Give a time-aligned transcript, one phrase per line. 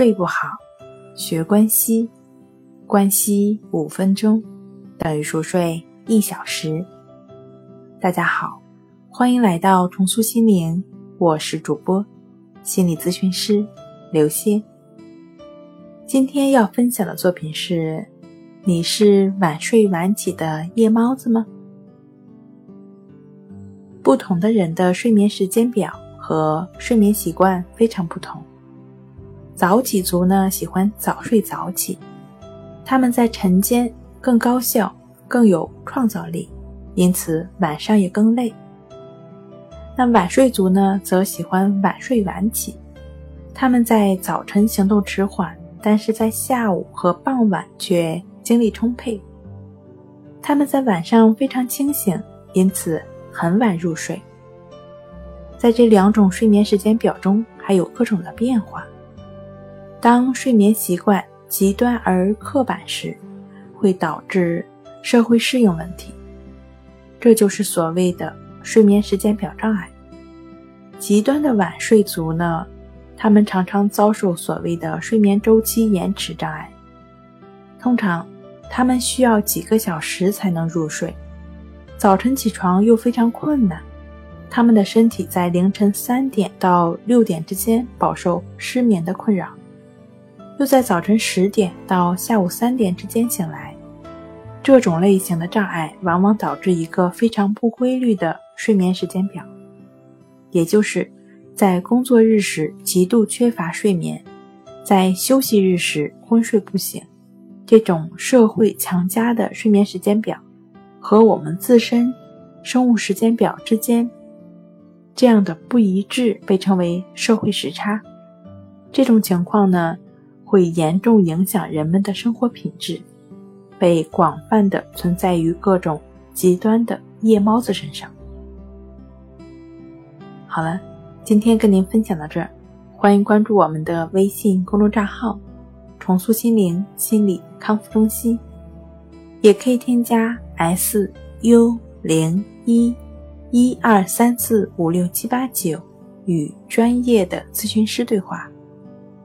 [0.00, 0.48] 睡不好，
[1.14, 2.08] 学关息，
[2.86, 4.42] 关息五分钟
[4.96, 6.82] 等于熟睡一小时。
[8.00, 8.62] 大家好，
[9.10, 10.82] 欢迎来到重塑心灵，
[11.18, 12.02] 我是主播
[12.62, 13.62] 心理咨询师
[14.10, 14.64] 刘星。
[16.06, 18.02] 今天要分享的作品是：
[18.64, 21.44] 你是晚睡晚起的夜猫子吗？
[24.02, 28.42] 不同的人的睡眠时间表和睡眠习惯非常不同。
[29.60, 31.98] 早起族呢喜欢早睡早起，
[32.82, 34.90] 他们在晨间更高效、
[35.28, 36.48] 更有创造力，
[36.94, 38.50] 因此晚上也更累。
[39.98, 42.80] 那晚睡族呢则喜欢晚睡晚起，
[43.52, 49.20] 他们在早晨行动迟缓，但是在下午和傍晚却精力充沛。
[50.40, 52.18] 他们在晚上非常清醒，
[52.54, 52.98] 因此
[53.30, 54.18] 很晚入睡。
[55.58, 58.86] 在这两种睡眠时间表中，还有各种的变化。
[60.00, 63.14] 当睡眠习惯极端而刻板时，
[63.74, 64.64] 会导致
[65.02, 66.14] 社会适应问题，
[67.20, 69.90] 这就是所谓的睡眠时间表障碍。
[70.98, 72.66] 极端的晚睡族呢，
[73.14, 76.70] 他们常常遭受所谓的睡眠周期延迟障碍。
[77.78, 78.26] 通常，
[78.70, 81.14] 他们需要几个小时才能入睡，
[81.98, 83.82] 早晨起床又非常困难，
[84.48, 89.46] 他们的身体在凌晨三点到六点之间饱受失眠的困扰。
[90.60, 93.74] 又在早晨十点到下午三点之间醒来，
[94.62, 99.42] 这种类型的障碍往往导致一个非常不规律的睡眠时间表，
[100.50, 101.10] 也就是
[101.54, 104.22] 在工作日时极度缺乏睡眠，
[104.84, 107.02] 在休息日时昏睡不醒。
[107.64, 110.36] 这种社会强加的睡眠时间表
[111.00, 112.12] 和我们自身
[112.62, 114.10] 生物时间表之间
[115.14, 117.98] 这样的不一致，被称为社会时差。
[118.92, 119.96] 这种情况呢？
[120.50, 123.00] 会严重影响人们的生活品质，
[123.78, 126.00] 被广泛的存在于各种
[126.34, 128.10] 极端的夜猫子身上。
[130.48, 130.80] 好了，
[131.22, 132.50] 今天跟您分享到这儿，
[132.96, 135.38] 欢迎关注我们的微信公众账号
[136.00, 138.36] “重塑心灵心理康复中心”，
[139.42, 141.12] 也可以添加 s
[141.42, 142.92] u 零一
[143.52, 145.80] 一二三四五六七八九
[146.24, 148.50] 与专业的咨询师对话。